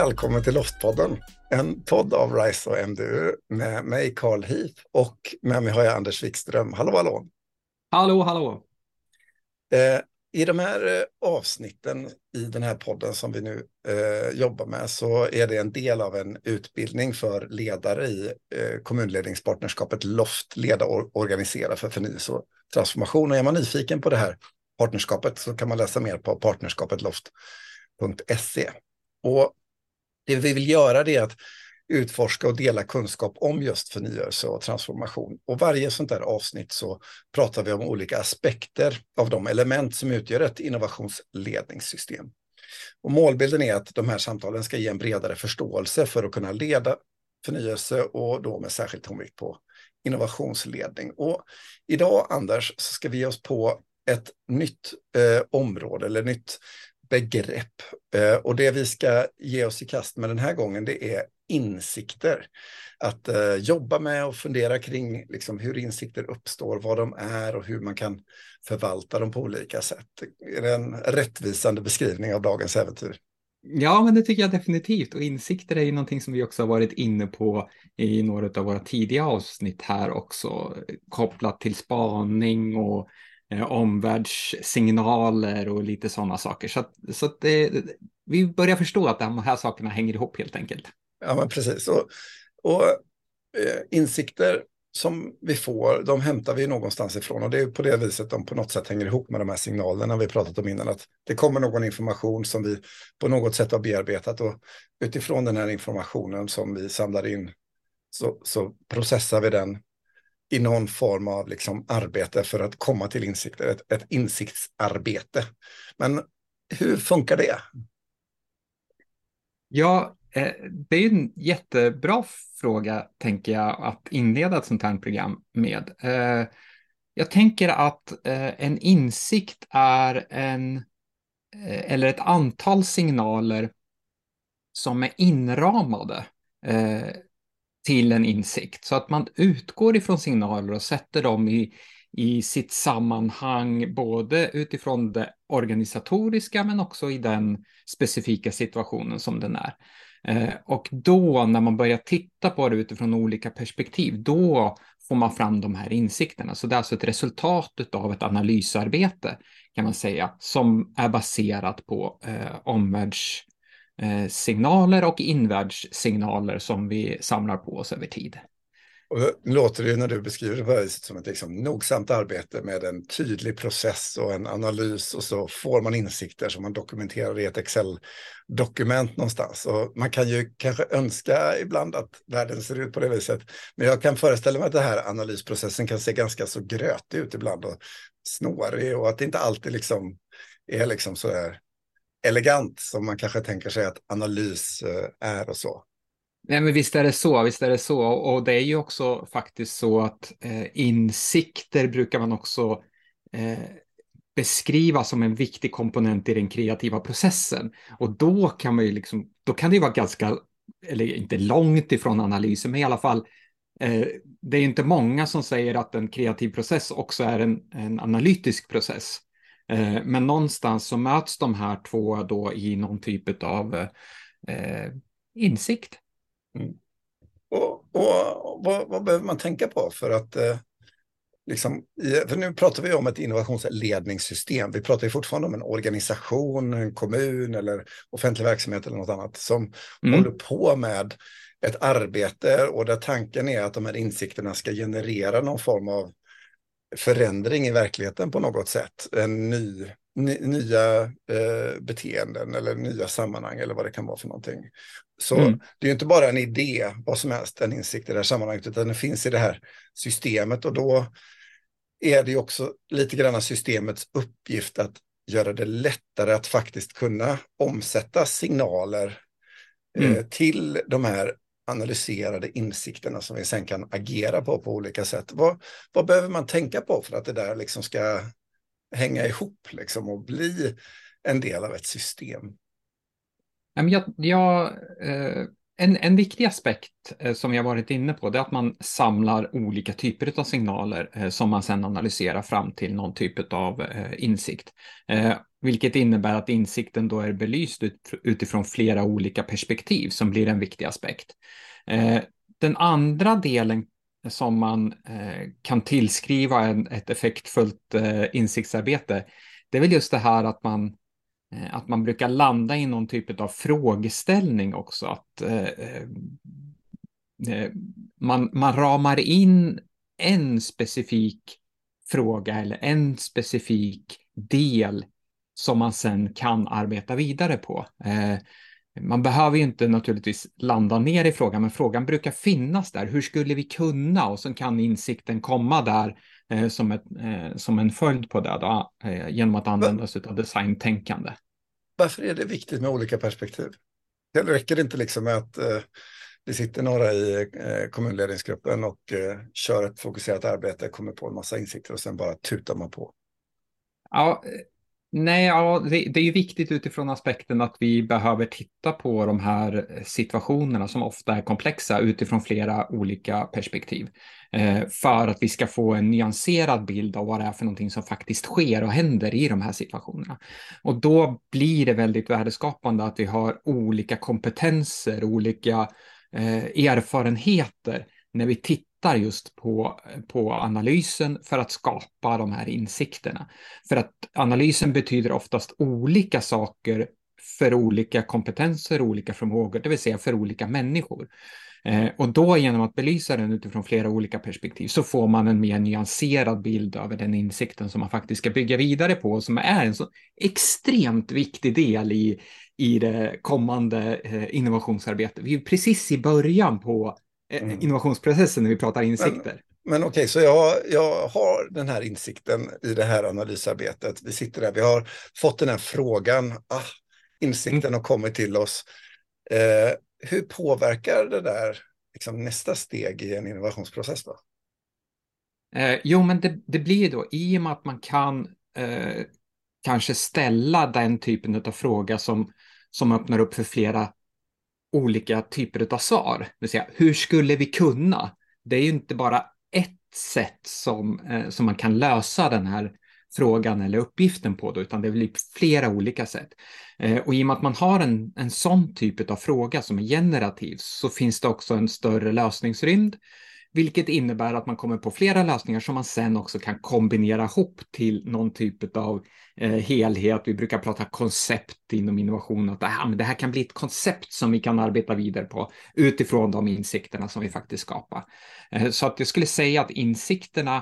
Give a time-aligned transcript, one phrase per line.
[0.00, 5.62] Välkommen till Loftpodden, en podd av RISE och MDU med mig Carl Heath och med
[5.62, 6.72] mig har jag Anders Wikström.
[6.72, 7.26] Hallå, hallå!
[7.90, 8.62] Hallå, hallå!
[9.72, 10.00] Eh,
[10.32, 14.90] I de här eh, avsnitten i den här podden som vi nu eh, jobbar med
[14.90, 20.84] så är det en del av en utbildning för ledare i eh, kommunledningspartnerskapet LOFT, leda
[20.84, 22.44] och organisera för förnyelse och
[22.74, 23.30] transformation.
[23.30, 24.36] Och är man nyfiken på det här
[24.78, 28.70] partnerskapet så kan man läsa mer på partnerskapetloft.se.
[29.22, 29.54] Och
[30.34, 31.36] det vi vill göra är att
[31.88, 35.38] utforska och dela kunskap om just förnyelse och transformation.
[35.46, 37.00] Och varje sånt där avsnitt så
[37.34, 42.26] pratar vi om olika aspekter av de element som utgör ett innovationsledningssystem.
[43.02, 46.52] Och målbilden är att de här samtalen ska ge en bredare förståelse för att kunna
[46.52, 46.96] leda
[47.46, 49.58] förnyelse och då med särskilt tonvikt på
[50.04, 51.12] innovationsledning.
[51.16, 51.42] Och
[51.86, 56.58] idag, Anders, så ska vi ge oss på ett nytt eh, område eller nytt
[57.10, 57.82] begrepp.
[58.14, 61.22] Eh, och det vi ska ge oss i kast med den här gången, det är
[61.48, 62.46] insikter.
[62.98, 67.64] Att eh, jobba med och fundera kring liksom, hur insikter uppstår, vad de är och
[67.64, 68.20] hur man kan
[68.66, 70.06] förvalta dem på olika sätt.
[70.56, 73.16] Är det en rättvisande beskrivning av dagens äventyr?
[73.62, 75.14] Ja, men det tycker jag definitivt.
[75.14, 78.64] Och insikter är ju någonting som vi också har varit inne på i några av
[78.64, 80.76] våra tidiga avsnitt här också,
[81.08, 83.08] kopplat till spaning och
[83.50, 86.68] Eh, omvärldssignaler och lite sådana saker.
[86.68, 87.70] Så, att, så att det,
[88.26, 90.86] vi börjar förstå att de här sakerna hänger ihop helt enkelt.
[91.20, 91.88] Ja, men precis.
[91.88, 92.08] Och,
[92.62, 92.82] och
[93.58, 94.62] eh, insikter
[94.92, 98.46] som vi får, de hämtar vi någonstans ifrån och det är på det viset de
[98.46, 100.88] på något sätt hänger ihop med de här signalerna vi pratat om innan.
[100.88, 102.76] Att det kommer någon information som vi
[103.18, 104.54] på något sätt har bearbetat och
[105.04, 107.50] utifrån den här informationen som vi samlar in
[108.10, 109.78] så, så processar vi den
[110.50, 115.44] i någon form av liksom arbete för att komma till insikter, ett, ett insiktsarbete.
[115.98, 116.20] Men
[116.78, 117.56] hur funkar det?
[119.68, 122.24] Ja, eh, det är en jättebra
[122.60, 125.94] fråga, tänker jag, att inleda ett sånt här program med.
[126.02, 126.46] Eh,
[127.14, 130.84] jag tänker att eh, en insikt är en,
[131.66, 133.70] eller ett antal signaler
[134.72, 136.26] som är inramade
[137.86, 138.84] till en insikt.
[138.84, 141.72] Så att man utgår ifrån signaler och sätter dem i,
[142.12, 149.56] i sitt sammanhang, både utifrån det organisatoriska men också i den specifika situationen som den
[149.56, 149.74] är.
[150.24, 154.76] Eh, och då när man börjar titta på det utifrån olika perspektiv, då
[155.08, 156.54] får man fram de här insikterna.
[156.54, 159.38] Så det är alltså ett resultat av ett analysarbete
[159.74, 163.49] kan man säga, som är baserat på eh, omvärlds Eh,
[164.02, 168.38] Eh, signaler och invärldssignaler som vi samlar på oss över tid.
[169.10, 172.62] Och nu låter det när du beskriver det på det som ett liksom nogsamt arbete
[172.62, 177.38] med en tydlig process och en analys och så får man insikter som man dokumenterar
[177.38, 179.66] i ett Excel-dokument någonstans.
[179.66, 183.40] Och man kan ju kanske önska ibland att världen ser ut på det viset.
[183.76, 187.34] Men jag kan föreställa mig att den här analysprocessen kan se ganska så grötig ut
[187.34, 187.76] ibland och
[188.28, 190.18] snårig och att det inte alltid liksom
[190.72, 191.58] är liksom så där
[192.22, 195.84] elegant som man kanske tänker sig att analys eh, är och så.
[196.48, 198.00] Nej, men visst är det så, visst är det så.
[198.02, 202.82] Och det är ju också faktiskt så att eh, insikter brukar man också
[203.32, 203.58] eh,
[204.36, 207.72] beskriva som en viktig komponent i den kreativa processen.
[207.98, 210.36] Och då kan man ju liksom, då kan det ju vara ganska,
[210.86, 213.26] eller inte långt ifrån analysen, men i alla fall,
[213.80, 214.06] eh,
[214.42, 218.68] det är inte många som säger att en kreativ process också är en, en analytisk
[218.68, 219.20] process.
[219.70, 223.74] Eh, men någonstans så möts de här två då i någon typ av
[224.48, 224.92] eh,
[225.34, 225.98] insikt.
[226.58, 226.72] Mm.
[227.50, 230.56] Och, och vad, vad, behöver man tänka på för att eh,
[231.46, 231.84] liksom,
[232.26, 234.70] för nu pratar vi om ett innovationsledningssystem.
[234.70, 239.36] Vi pratar ju fortfarande om en organisation, en kommun eller offentlig verksamhet eller något annat
[239.36, 240.18] som mm.
[240.18, 241.14] håller på med
[241.66, 246.12] ett arbete och där tanken är att de här insikterna ska generera någon form av
[246.96, 249.08] förändring i verkligheten på något sätt.
[249.12, 254.28] En ny, ny nya eh, beteenden eller nya sammanhang eller vad det kan vara för
[254.28, 254.58] någonting.
[255.20, 255.60] Så mm.
[255.78, 258.66] det är inte bara en idé, vad som helst, en insikt i det här sammanhanget,
[258.66, 259.60] utan den finns i det här
[259.94, 261.06] systemet och då
[262.00, 264.96] är det också lite grann systemets uppgift att
[265.26, 269.18] göra det lättare att faktiskt kunna omsätta signaler
[269.98, 270.16] mm.
[270.16, 271.34] eh, till de här
[271.70, 275.32] analyserade insikterna som vi sen kan agera på på olika sätt.
[275.32, 275.62] Vad,
[275.92, 278.20] vad behöver man tänka på för att det där liksom ska
[278.96, 280.76] hänga ihop liksom och bli
[281.22, 282.40] en del av ett system?
[283.74, 284.66] Jag, jag,
[285.02, 285.46] eh,
[285.80, 289.56] en, en viktig aspekt eh, som jag varit inne på, det är att man samlar
[289.56, 294.24] olika typer av signaler eh, som man sedan analyserar fram till någon typ av eh,
[294.24, 294.72] insikt.
[295.62, 297.82] Vilket innebär att insikten då är belyst
[298.22, 301.26] utifrån flera olika perspektiv som blir en viktig aspekt.
[302.60, 303.84] Den andra delen
[304.28, 304.94] som man
[305.62, 307.94] kan tillskriva ett effektfullt
[308.32, 309.24] insiktsarbete,
[309.70, 310.96] det är väl just det här att man
[311.52, 315.06] Eh, att man brukar landa i någon typ av frågeställning också.
[315.06, 316.02] Att eh, eh,
[317.48, 317.70] eh,
[318.20, 319.80] man, man ramar in
[320.18, 321.56] en specifik
[322.08, 325.04] fråga eller en specifik del
[325.54, 327.86] som man sen kan arbeta vidare på.
[328.04, 328.38] Eh,
[329.00, 333.06] man behöver ju inte naturligtvis landa ner i frågan, men frågan brukar finnas där.
[333.06, 334.28] Hur skulle vi kunna?
[334.28, 336.18] Och så kan insikten komma där
[336.70, 340.34] som, ett, eh, som en följd på det då, eh, genom att använda sig av
[340.34, 341.32] designtänkande.
[341.96, 343.70] Varför är det viktigt med olika perspektiv?
[344.32, 345.78] Det räcker inte liksom med att eh,
[346.46, 351.34] det sitter några i eh, kommunledningsgruppen och eh, kör ett fokuserat arbete, kommer på en
[351.34, 353.12] massa insikter och sen bara tutar man på.
[354.10, 354.44] Ja,
[355.12, 359.40] Nej, ja, det, det, är ju viktigt utifrån aspekten att vi behöver titta på de
[359.40, 364.08] här eh, situationerna som ofta är komplexa utifrån flera olika perspektiv.
[364.52, 367.90] Eh, för att vi ska få en nyanserad bild av vad det är för någonting
[367.90, 370.38] som faktiskt sker och händer i de här situationerna.
[370.82, 375.88] Och då blir det väldigt värdeskapande att vi har olika kompetenser, olika
[376.36, 382.68] eh, erfarenheter när vi tittar tittar just på, på analysen för att skapa de här
[382.68, 383.46] insikterna.
[383.88, 387.08] För att analysen betyder oftast olika saker
[387.58, 391.28] för olika kompetenser, olika förmågor, det vill säga för olika människor.
[391.84, 395.60] Eh, och då genom att belysa den utifrån flera olika perspektiv så får man en
[395.60, 399.58] mer nyanserad bild över den insikten som man faktiskt ska bygga vidare på och som
[399.58, 400.08] är en så
[400.40, 402.40] extremt viktig del i,
[402.76, 405.44] i det kommande eh, innovationsarbetet.
[405.44, 407.16] Vi är precis i början på
[407.50, 409.44] innovationsprocessen när vi pratar insikter.
[409.44, 414.22] Men, men okej, okay, så jag, jag har den här insikten i det här analysarbetet.
[414.22, 416.82] Vi sitter där, vi har fått den här frågan, ah,
[417.40, 417.94] insikten mm.
[417.94, 418.84] har kommit till oss.
[419.50, 419.92] Eh,
[420.28, 421.78] hur påverkar det där
[422.14, 424.24] liksom, nästa steg i en innovationsprocess?
[424.24, 424.40] Då?
[425.76, 429.24] Eh, jo, men det, det blir då i och med att man kan eh,
[429.82, 432.52] kanske ställa den typen av fråga som,
[432.90, 434.12] som öppnar upp för flera
[434.92, 436.38] olika typer av svar.
[436.38, 438.36] Det vill säga, hur skulle vi kunna?
[438.64, 442.92] Det är ju inte bara ett sätt som, eh, som man kan lösa den här
[443.36, 446.48] frågan eller uppgiften på, då, utan det blir flera olika sätt.
[446.98, 449.98] Eh, och i och med att man har en, en sån typ av fråga som
[449.98, 453.16] är generativ så finns det också en större lösningsrymd
[453.72, 457.80] vilket innebär att man kommer på flera lösningar som man sen också kan kombinera ihop
[457.90, 459.24] till någon typ av
[459.56, 460.42] eh, helhet.
[460.44, 463.72] Vi brukar prata koncept inom innovation, att det här, men det här kan bli ett
[463.72, 468.24] koncept som vi kan arbeta vidare på utifrån de insikterna som vi faktiskt skapar.
[468.70, 470.76] Eh, så att jag skulle säga att insikterna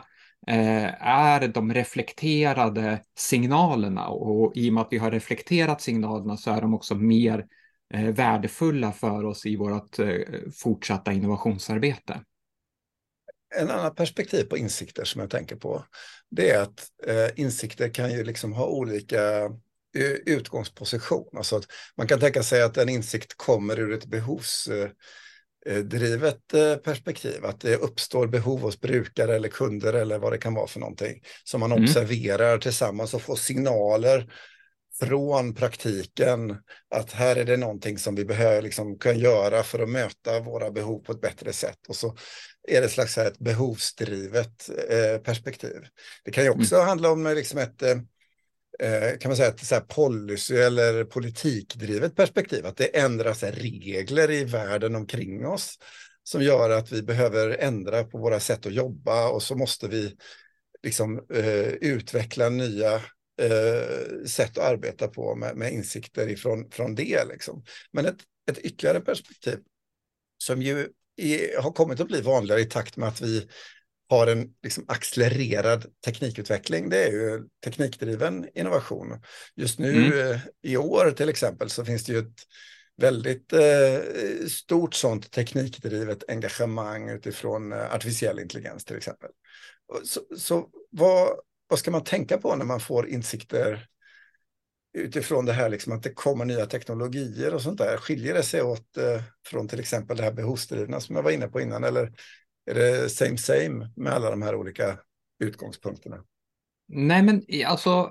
[0.46, 6.50] eh, är de reflekterade signalerna och i och med att vi har reflekterat signalerna så
[6.50, 7.46] är de också mer
[7.94, 10.08] eh, värdefulla för oss i vårt eh,
[10.62, 12.20] fortsatta innovationsarbete
[13.56, 15.84] en annan perspektiv på insikter som jag tänker på,
[16.30, 19.44] det är att eh, insikter kan ju liksom ha olika
[19.96, 21.36] eh, utgångsposition.
[21.36, 21.66] Alltså att
[21.96, 24.94] man kan tänka sig att en insikt kommer ur ett behovsdrivet
[26.55, 30.67] eh, perspektiv, att det uppstår behov hos brukare eller kunder eller vad det kan vara
[30.67, 31.84] för någonting som man mm.
[31.84, 34.32] observerar tillsammans och får signaler
[35.00, 36.56] från praktiken
[36.90, 40.70] att här är det någonting som vi behöver liksom kunna göra för att möta våra
[40.70, 41.78] behov på ett bättre sätt.
[41.88, 42.17] Och så
[42.69, 45.87] är det slags ett behovsdrivet eh, perspektiv.
[46.25, 46.87] Det kan ju också mm.
[46.89, 47.98] handla om liksom ett eh,
[48.79, 54.44] eh, kan man säga ett så policy eller politikdrivet perspektiv, att det ändras regler i
[54.44, 55.79] världen omkring oss
[56.22, 60.17] som gör att vi behöver ändra på våra sätt att jobba och så måste vi
[60.82, 62.94] liksom eh, utveckla nya
[63.43, 67.25] eh, sätt att arbeta på med, med insikter ifrån, från det.
[67.25, 67.65] Liksom.
[67.93, 68.19] Men ett,
[68.51, 69.58] ett ytterligare perspektiv
[70.39, 73.48] som ju är, har kommit att bli vanligare i takt med att vi
[74.08, 76.89] har en liksom accelererad teknikutveckling.
[76.89, 79.20] Det är ju teknikdriven innovation.
[79.56, 80.31] Just nu mm.
[80.32, 82.43] Eh, i år till exempel så finns det ju ett
[82.96, 83.98] väldigt eh,
[84.48, 89.31] stort sånt teknikdrivet engagemang utifrån eh, artificiell intelligens till exempel.
[90.05, 91.29] Så, så vad,
[91.69, 93.87] vad ska man tänka på när man får insikter
[94.92, 97.96] utifrån det här liksom att det kommer nya teknologier och sånt där?
[97.96, 101.48] Skiljer det sig åt eh, från till exempel det här behovsdrivna som jag var inne
[101.48, 102.12] på innan eller
[102.70, 104.98] är det same same med alla de här olika
[105.44, 106.16] utgångspunkterna?
[106.88, 108.10] Nej, men alltså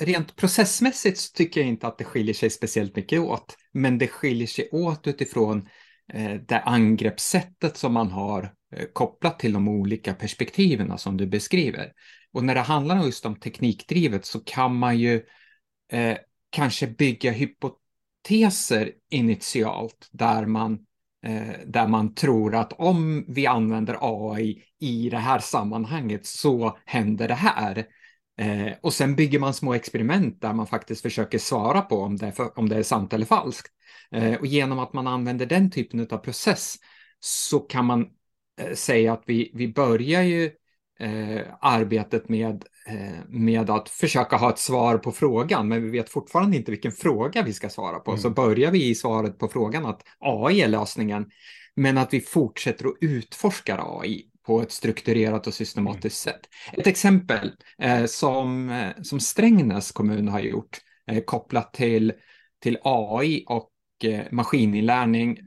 [0.00, 4.46] rent processmässigt tycker jag inte att det skiljer sig speciellt mycket åt, men det skiljer
[4.46, 5.68] sig åt utifrån
[6.12, 11.92] eh, det angreppssättet som man har eh, kopplat till de olika perspektiven som du beskriver.
[12.32, 15.22] Och när det handlar just om teknikdrivet så kan man ju
[15.92, 16.16] eh,
[16.50, 20.72] kanske bygga hypoteser initialt där man,
[21.26, 27.28] eh, där man tror att om vi använder AI i det här sammanhanget så händer
[27.28, 27.86] det här.
[28.38, 32.26] Eh, och sen bygger man små experiment där man faktiskt försöker svara på om det
[32.26, 33.72] är, för, om det är sant eller falskt.
[34.10, 36.76] Eh, och genom att man använder den typen av process
[37.20, 38.06] så kan man
[38.60, 40.50] eh, säga att vi, vi börjar ju
[40.98, 46.08] eh, arbetet med, eh, med att försöka ha ett svar på frågan, men vi vet
[46.08, 48.10] fortfarande inte vilken fråga vi ska svara på.
[48.10, 48.20] Mm.
[48.20, 51.30] Så börjar vi i svaret på frågan att AI är lösningen,
[51.74, 56.34] men att vi fortsätter att utforska AI på ett strukturerat och systematiskt mm.
[56.34, 56.48] sätt.
[56.72, 60.78] Ett exempel eh, som, eh, som Strängnäs kommun har gjort
[61.24, 62.12] kopplat till,
[62.62, 63.70] till AI och
[64.30, 65.38] maskininlärning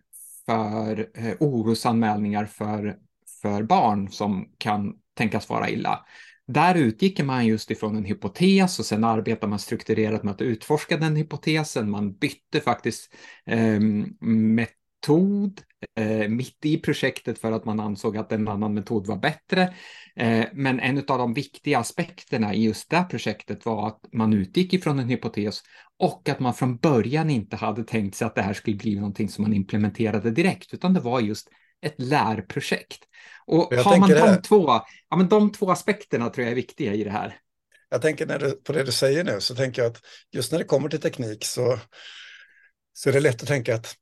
[0.45, 2.95] för orosanmälningar för,
[3.41, 6.05] för barn som kan tänkas vara illa.
[6.47, 10.97] Där utgick man just ifrån en hypotes och sen arbetar man strukturerat med att utforska
[10.97, 11.89] den hypotesen.
[11.89, 13.13] Man bytte faktiskt
[13.45, 13.79] eh,
[14.19, 15.61] metod
[15.95, 19.73] eh, mitt i projektet för att man ansåg att en annan metod var bättre.
[20.15, 24.73] Eh, men en av de viktiga aspekterna i just det projektet var att man utgick
[24.73, 25.61] ifrån en hypotes
[25.99, 29.29] och att man från början inte hade tänkt sig att det här skulle bli någonting
[29.29, 31.49] som man implementerade direkt, utan det var just
[31.81, 33.03] ett lärprojekt.
[33.45, 34.65] Och har man de två,
[35.09, 37.37] ja, men de två aspekterna tror jag är viktiga i det här.
[37.89, 40.59] Jag tänker när du, på det du säger nu så tänker jag att just när
[40.59, 41.79] det kommer till teknik så,
[42.93, 43.95] så är det lätt att tänka att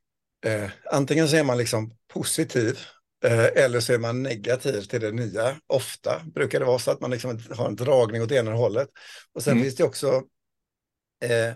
[0.46, 2.80] eh, antingen så är man liksom positiv
[3.26, 5.56] eh, eller så är man negativ till det nya.
[5.68, 8.90] Ofta brukar det vara så att man liksom har en dragning åt ena hållet.
[9.34, 9.64] Och sen mm.
[9.64, 10.24] finns det också
[11.24, 11.54] eh,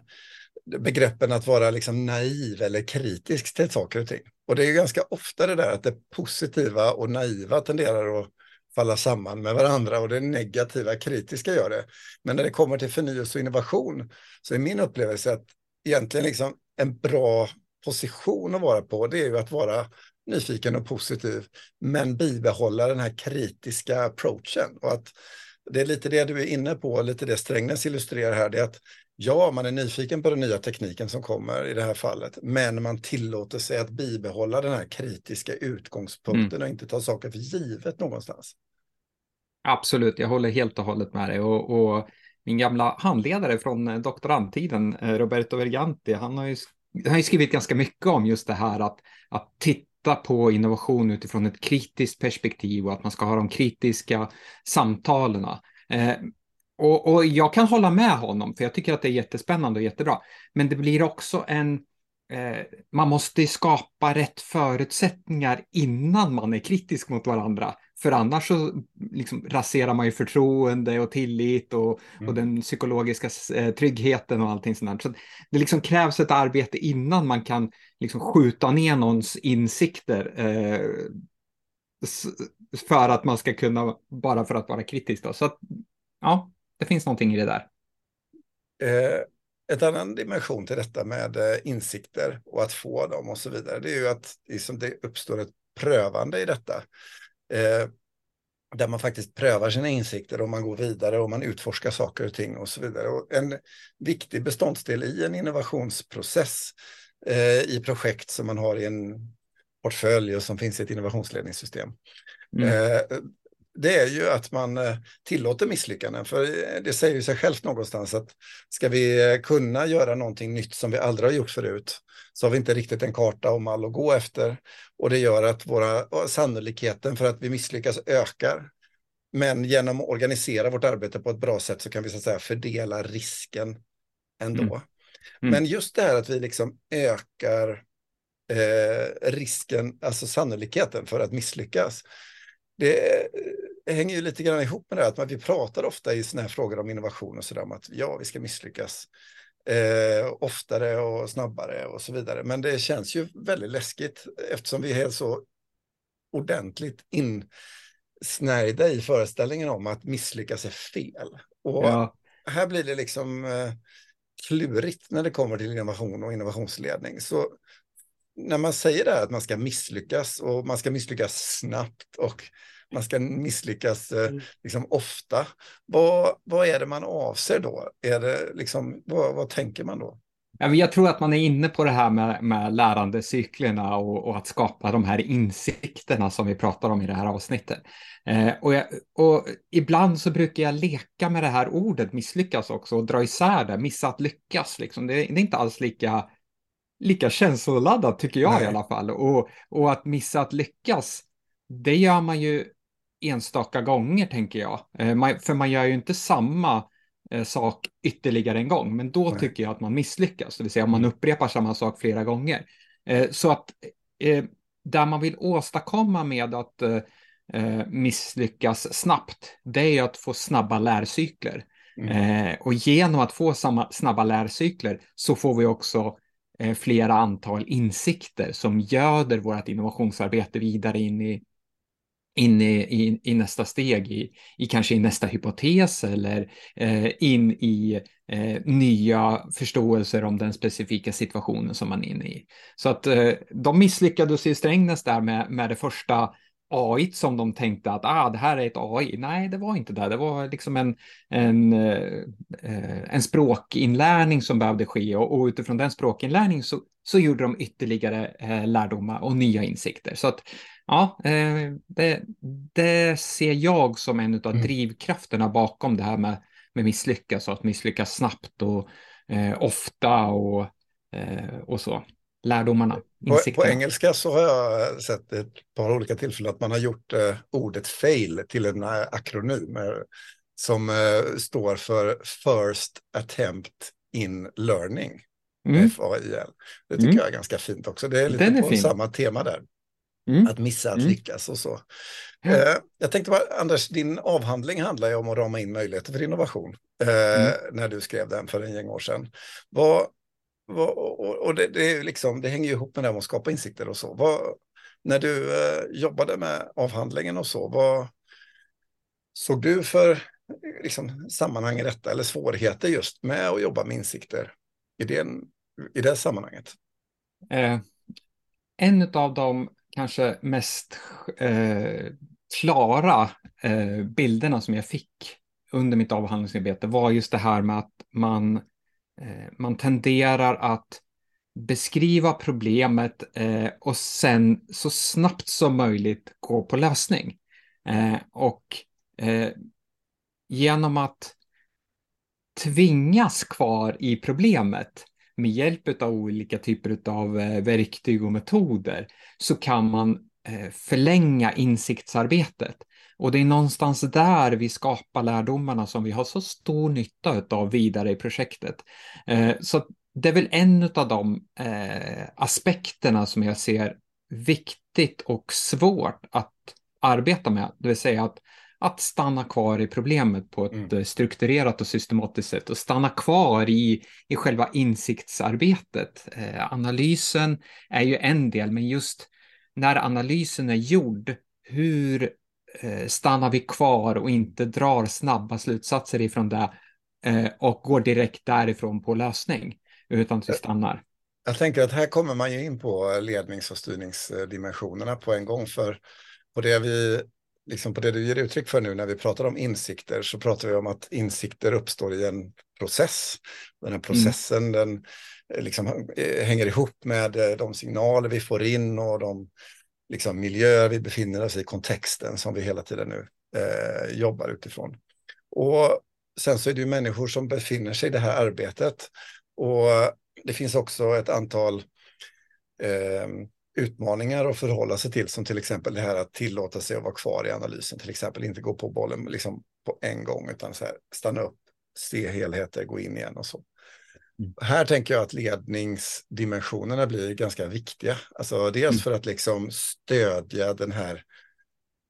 [0.79, 4.21] begreppen att vara liksom naiv eller kritisk till saker och ting.
[4.47, 8.27] Och det är ganska ofta det där att det positiva och naiva tenderar att
[8.75, 11.85] falla samman med varandra och det negativa, kritiska gör det.
[12.23, 14.09] Men när det kommer till förnyelse och innovation
[14.41, 15.45] så är min upplevelse att
[15.85, 17.49] egentligen liksom en bra
[17.85, 19.85] position att vara på, det är ju att vara
[20.25, 21.45] nyfiken och positiv,
[21.79, 24.77] men bibehålla den här kritiska approachen.
[24.81, 25.07] Och att
[25.73, 28.63] det är lite det du är inne på, lite det Strängnäs illustrerar här, det är
[28.63, 28.79] att
[29.15, 32.83] ja, man är nyfiken på den nya tekniken som kommer i det här fallet, men
[32.83, 36.61] man tillåter sig att bibehålla den här kritiska utgångspunkten mm.
[36.61, 38.55] och inte ta saker för givet någonstans.
[39.63, 41.39] Absolut, jag håller helt och hållet med dig.
[41.39, 42.07] Och, och
[42.43, 46.55] min gamla handledare från doktorandtiden, eh, Roberto Verganti, han har ju,
[47.05, 48.99] han har skrivit ganska mycket om just det här att,
[49.29, 54.29] att titta på innovation utifrån ett kritiskt perspektiv och att man ska ha de kritiska
[54.67, 55.45] samtalen.
[55.89, 56.13] Eh,
[56.77, 59.83] och, och, jag kan hålla med honom, för jag tycker att det är jättespännande och
[59.83, 60.17] jättebra.
[60.53, 61.79] Men det blir också en...
[62.31, 67.75] Eh, man måste skapa rätt förutsättningar innan man är kritisk mot varandra.
[68.01, 72.29] För annars så liksom raserar man ju förtroende och tillit och, mm.
[72.29, 75.01] och den psykologiska eh, tryggheten och allting sånt.
[75.01, 75.13] Så
[75.51, 80.33] det liksom krävs ett arbete innan man kan liksom skjuta ner någons insikter.
[80.35, 80.89] Eh,
[82.87, 85.23] för att man ska kunna, bara för att vara kritisk.
[85.23, 85.33] Då.
[85.33, 85.57] Så att,
[86.21, 87.67] ja, det finns någonting i det där.
[88.83, 89.21] Eh,
[89.71, 93.79] ett annan dimension till detta med eh, insikter och att få dem och så vidare,
[93.79, 95.49] det är ju att liksom, det uppstår ett
[95.79, 96.83] prövande i detta.
[97.53, 97.89] Eh,
[98.75, 102.33] där man faktiskt prövar sina insikter och man går vidare och man utforskar saker och
[102.33, 103.07] ting och så vidare.
[103.07, 103.57] Och en
[103.99, 106.69] viktig beståndsdel i en innovationsprocess
[107.25, 109.15] eh, i projekt som man har i en
[109.83, 111.89] portfölj och som finns i ett innovationsledningssystem.
[112.57, 112.69] Mm.
[112.69, 113.01] Eh,
[113.73, 116.25] det är ju att man eh, tillåter misslyckanden.
[116.25, 118.29] För eh, det säger ju sig självt någonstans att
[118.69, 121.99] ska vi eh, kunna göra någonting nytt som vi aldrig har gjort förut
[122.33, 124.57] så har vi inte riktigt en karta och mall att gå efter.
[124.97, 128.69] Och det gör att våra sannolikheten för att vi misslyckas ökar.
[129.33, 132.23] Men genom att organisera vårt arbete på ett bra sätt så kan vi så att
[132.23, 133.77] säga fördela risken
[134.41, 134.63] ändå.
[134.63, 134.81] Mm.
[135.41, 135.51] Mm.
[135.51, 137.83] Men just det här att vi liksom ökar
[138.51, 142.03] eh, risken, alltså sannolikheten för att misslyckas
[143.85, 146.49] det hänger ju lite grann ihop med det att vi pratar ofta i sådana här
[146.49, 149.07] frågor om innovation och sådär om att ja, vi ska misslyckas
[149.65, 152.43] eh, oftare och snabbare och så vidare.
[152.43, 155.43] Men det känns ju väldigt läskigt eftersom vi är så
[156.31, 161.29] ordentligt insnärjda i föreställningen om att misslyckas är fel.
[161.63, 162.15] Och ja.
[162.45, 163.71] här blir det liksom eh,
[164.47, 167.21] klurigt när det kommer till innovation och innovationsledning.
[167.21, 167.47] Så
[168.35, 172.43] när man säger det här att man ska misslyckas och man ska misslyckas snabbt och
[172.93, 174.41] man ska misslyckas eh, mm.
[174.63, 175.47] liksom ofta.
[175.85, 177.89] Vad, vad är det man avser då?
[178.01, 180.19] Är det liksom, vad, vad tänker man då?
[180.59, 184.47] Jag tror att man är inne på det här med, med lärandecyklerna och, och, att
[184.47, 187.79] skapa de här insikterna som vi pratar om i det här avsnittet.
[188.25, 188.85] Eh, och, jag,
[189.17, 193.65] och, ibland så brukar jag leka med det här ordet misslyckas också och dra isär
[193.65, 194.79] det, missa att lyckas.
[194.79, 195.07] Liksom.
[195.07, 196.23] Det, det är inte alls lika,
[197.01, 198.63] lika känsloladdat tycker jag Nej.
[198.63, 199.09] i alla fall.
[199.09, 201.23] Och, och att missa att lyckas,
[201.69, 202.65] det gör man ju
[203.21, 204.79] enstaka gånger tänker jag.
[204.99, 206.83] Eh, man, för man gör ju inte samma
[207.31, 209.39] eh, sak ytterligare en gång, men då Nej.
[209.39, 211.11] tycker jag att man misslyckas, det vill säga om man mm.
[211.11, 212.65] upprepar samma sak flera gånger.
[213.05, 213.65] Eh, så att
[214.83, 216.81] där man vill åstadkomma med att
[217.87, 221.65] misslyckas snabbt, det är att få snabba lärcykler.
[221.97, 222.57] Mm.
[222.59, 226.17] och genom att få samma snabba lärcykler så får vi också
[226.61, 231.43] Eh, flera antal insikter som göder vårt innovationsarbete vidare in i
[232.35, 237.51] in i, i, i, nästa steg, i, i kanske i nästa hypotes eller eh, in
[237.51, 242.45] i eh, nya förståelser om den specifika situationen som man är inne i.
[242.75, 246.29] Så att eh, de misslyckades i Strängnäs där med, med det första
[246.71, 249.17] AI som de tänkte att ah, det här är ett AI.
[249.17, 250.09] Nej, det var inte det.
[250.09, 250.95] Det var liksom en,
[251.29, 257.43] en, eh, en språkinlärning som behövde ske och, och utifrån den språkinlärningen så, så gjorde
[257.43, 260.15] de ytterligare eh, lärdomar och nya insikter.
[260.15, 260.41] Så att
[260.87, 262.21] ja, eh, det,
[262.73, 264.61] det, ser jag som en av mm.
[264.61, 268.89] drivkrafterna bakom det här med, med misslyckas och att misslyckas snabbt och
[269.27, 270.65] eh, ofta och,
[271.11, 272.03] eh, och så.
[272.43, 276.77] Lärdomarna, på, på, engelska så har jag sett ett par olika tillfällen att man har
[276.77, 279.83] gjort eh, ordet fail till en eh, akronym eh,
[280.55, 280.91] som
[281.37, 285.21] står för First Attempt in Learning.
[285.69, 285.85] Mm.
[285.85, 286.49] F-A-I-L.
[286.89, 287.17] Det tycker mm.
[287.17, 288.07] jag är ganska fint också.
[288.07, 288.81] Det är lite är på fin.
[288.81, 289.61] samma tema där.
[290.29, 290.47] Mm.
[290.47, 291.09] Att missa att mm.
[291.09, 291.79] lyckas och så.
[292.41, 292.51] Ja.
[292.51, 296.21] Eh, jag tänkte bara, Anders, din avhandling handlar ju om att rama in möjligheter för
[296.21, 296.75] innovation.
[297.03, 297.53] Eh, mm.
[297.71, 299.31] När du skrev den för en gäng år sedan.
[299.69, 300.07] Vad,
[300.79, 303.51] och, och det, det, liksom, det hänger ju ihop med det här med att skapa
[303.51, 304.13] insikter och så.
[304.13, 304.39] Vad,
[305.03, 308.07] när du eh, jobbade med avhandlingen och så, vad
[309.33, 310.23] såg du för
[310.83, 314.53] liksom, sammanhang i detta eller svårigheter just med att jobba med insikter
[314.97, 315.27] i det,
[315.93, 316.73] i det sammanhanget?
[317.49, 317.79] Eh,
[318.77, 320.99] en av de kanske mest
[321.37, 322.05] eh,
[322.59, 323.29] klara
[323.61, 325.11] eh, bilderna som jag fick
[325.71, 328.61] under mitt avhandlingsarbete var just det här med att man,
[329.21, 331.01] Eh, man tenderar att
[331.55, 337.37] beskriva problemet eh, och sen så snabbt som möjligt gå på lösning.
[337.89, 338.63] Eh, och
[339.17, 339.49] eh,
[340.49, 341.35] genom att
[342.63, 345.05] tvingas kvar i problemet
[345.37, 351.53] med hjälp av olika typer av eh, verktyg och metoder så kan man eh, förlänga
[351.53, 352.75] insiktsarbetet.
[353.21, 357.71] Och det är någonstans där vi skapar lärdomarna som vi har så stor nytta av
[357.71, 358.75] vidare i projektet.
[359.27, 361.45] Eh, så det är väl en av de
[362.35, 363.95] aspekterna som jag ser
[364.29, 366.53] viktigt och svårt att
[367.01, 368.37] arbeta med, det vill säga att
[368.81, 370.97] att stanna kvar i problemet på ett mm.
[370.97, 376.27] Eh, strukturerat och systematiskt sätt och stanna kvar i, i själva insiktsarbetet.
[376.31, 377.57] Eh, analysen
[377.89, 379.27] är ju en del, men just
[379.75, 382.29] när analysen är gjord, hur eh,
[383.07, 386.71] stannar vi kvar och inte drar snabba slutsatser ifrån det
[387.25, 389.75] eh, och går direkt därifrån på lösning,
[390.09, 391.03] utan att vi stannar.
[391.45, 395.67] Jag tänker att här kommer man ju in på lednings och styrningsdimensionerna på en gång,
[395.67, 395.99] för
[396.55, 397.21] på det vi
[397.65, 400.67] liksom på det du ger uttryck för nu när vi pratar om insikter så pratar
[400.67, 403.35] vi om att insikter uppstår i en process.
[403.81, 404.01] Den här mm.
[404.01, 404.71] processen mm.
[404.71, 405.03] den
[405.53, 409.49] eh, liksom eh, hänger ihop med eh, de signaler vi får in och de
[410.11, 414.97] liksom, miljöer vi befinner oss i, kontexten som vi hela tiden nu eh, jobbar utifrån.
[415.55, 415.99] Och
[416.39, 419.09] sen så är det ju människor som befinner sig i det här arbetet.
[419.57, 419.87] Och
[420.43, 421.83] det finns också ett antal
[422.83, 423.27] eh,
[423.77, 427.13] utmaningar att förhålla sig till, som till exempel det här att tillåta sig att vara
[427.13, 430.85] kvar i analysen, till exempel inte gå på bollen liksom på en gång, utan så
[430.85, 431.57] här, stanna upp,
[431.99, 433.63] se helheter, gå in igen och så.
[434.41, 434.53] Mm.
[434.61, 438.17] Här tänker jag att ledningsdimensionerna blir ganska viktiga.
[438.35, 438.99] Alltså dels mm.
[438.99, 441.23] för att liksom stödja den här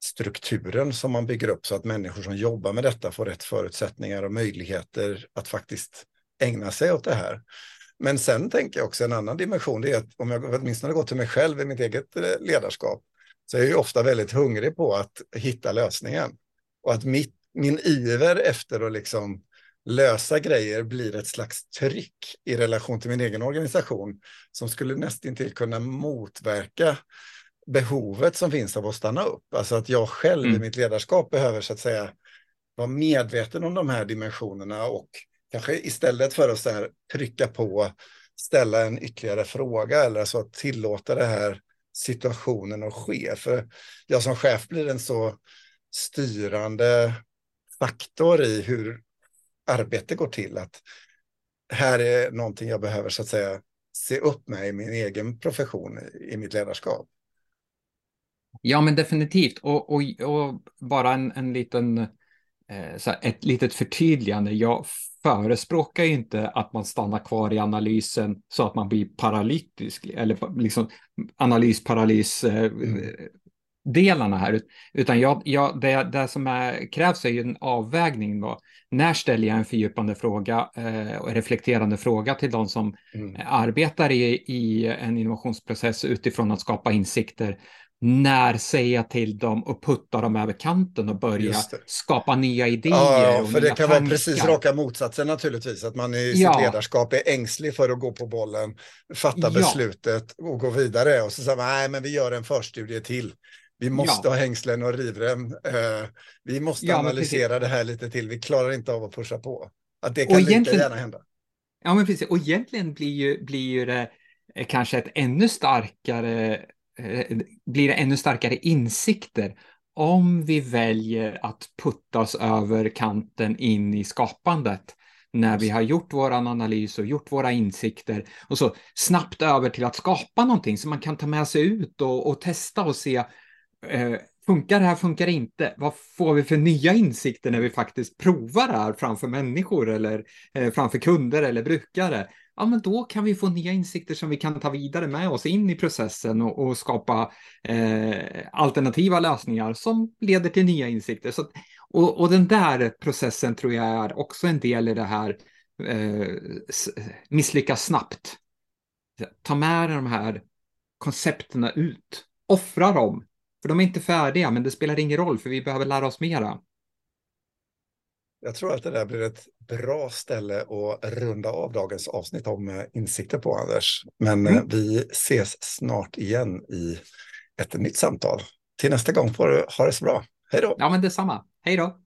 [0.04, 4.24] strukturen som man bygger upp så att människor som jobbar med detta får rätt förutsättningar
[4.24, 6.04] och möjligheter att faktiskt
[6.42, 7.42] ägna sig åt det här.
[8.00, 11.04] Men sen tänker jag också en annan dimension, det är att om jag åtminstone går
[11.04, 13.04] till mig själv i mitt eget eh, ledarskap,
[13.46, 16.32] så är jag ofta väldigt hungrig på att hitta lösningen.
[16.84, 19.44] Och att mitt, min iver efter att liksom
[19.86, 24.20] lösa grejer blir ett slags tryck i relation till min egen organisation
[24.52, 26.98] som skulle nästintill kunna motverka
[27.68, 29.54] behovet som finns av att stanna upp.
[29.56, 30.56] Alltså att jag själv mm.
[30.56, 32.12] i mitt ledarskap behöver så att säga
[32.76, 35.10] vara medveten om de här dimensionerna och
[35.52, 37.92] Kanske istället för att så här, trycka på
[38.36, 41.62] ställa en ytterligare fråga eller alltså att tillåta det här
[41.94, 43.36] situationen att ske.
[43.36, 43.68] För
[44.08, 45.38] jag som chef blir en så
[45.96, 47.14] styrande
[47.80, 49.02] faktor i hur
[49.80, 50.58] arbetet går till.
[50.58, 50.82] Att
[51.74, 53.62] här är någonting jag behöver så att säga
[53.98, 56.00] se upp med i min egen profession,
[56.32, 57.08] i mitt ledarskap.
[58.62, 59.58] Ja, men definitivt.
[59.58, 64.52] Och, och, och bara en, en liten, eh, så här, ett litet förtydligande.
[64.52, 64.86] Jag
[65.24, 70.90] förespråkar inte att man stannar kvar i analysen så att man blir paralytisk, eller liksom
[71.36, 73.16] analysparalys eh, mm.
[73.86, 74.62] Delarna här,
[74.94, 78.60] utan jag, jag, det, det som är, krävs är ju en avvägning då.
[78.92, 83.42] När ställer jag en fördjupande fråga eh, och reflekterande fråga till de som mm.
[83.46, 87.58] arbetar i, i en innovationsprocess utifrån att skapa insikter
[88.04, 91.54] när säger jag till dem och putta dem över kanten och börja
[91.86, 92.94] skapa nya idéer?
[92.94, 94.00] Ja, för det kan tankar.
[94.00, 96.54] vara precis raka motsatsen naturligtvis, att man i ja.
[96.54, 98.76] sitt ledarskap är ängslig för att gå på bollen,
[99.16, 99.50] fatta ja.
[99.50, 103.34] beslutet och gå vidare och så säger man, nej men vi gör en förstudie till.
[103.82, 104.34] Vi måste ja.
[104.34, 105.56] ha hängslen och rivrem.
[106.44, 108.30] Vi måste analysera det här lite till.
[108.30, 109.72] Vi klarar inte av att pusha på.
[110.02, 111.22] Att det kan lika gärna hända.
[111.84, 112.30] Ja, men precis.
[112.30, 114.10] Och egentligen blir ju, blir ju det
[114.68, 116.66] kanske ett ännu starkare
[117.00, 119.56] Eh, blir det ännu starkare insikter
[119.94, 124.96] om vi väljer att putta oss över kanten in i skapandet
[125.34, 129.84] när vi har gjort vår analys och gjort våra insikter och så snabbt över till
[129.84, 133.24] att skapa någonting som man kan ta med sig ut och, och testa och se
[133.88, 134.16] eh,
[134.46, 135.74] funkar det här, funkar det inte?
[135.78, 140.24] Vad får vi för nya insikter när vi faktiskt provar det här framför människor eller
[140.54, 142.28] eh, framför kunder eller brukare?
[142.56, 145.46] ja, men då kan vi få nya insikter som vi kan ta vidare med oss
[145.46, 147.32] in i processen och, och skapa
[147.64, 148.16] eh,
[148.52, 151.32] alternativa lösningar som leder till nya insikter.
[151.32, 151.48] Så,
[151.90, 155.38] och, och, den där processen tror jag är också en del i det här
[155.84, 156.28] eh,
[157.30, 158.38] misslyckas snabbt.
[159.42, 160.42] Ta med de här
[160.98, 163.26] koncepterna ut, offra dem,
[163.62, 166.20] för de är inte färdiga, men det spelar ingen roll, för vi behöver lära oss
[166.20, 166.60] mera.
[168.40, 172.68] Jag tror att det där blir ett bra ställe att runda av dagens avsnitt om
[172.68, 174.04] eh, insikter på, Anders.
[174.20, 174.68] Men eh, mm.
[174.68, 177.00] vi ses snart igen i
[177.62, 178.42] ett nytt samtal.
[178.78, 180.24] Till nästa gång får du ha det så bra.
[180.52, 180.76] Hej då!
[180.78, 181.46] Ja, men detsamma.
[181.62, 182.01] Hej då!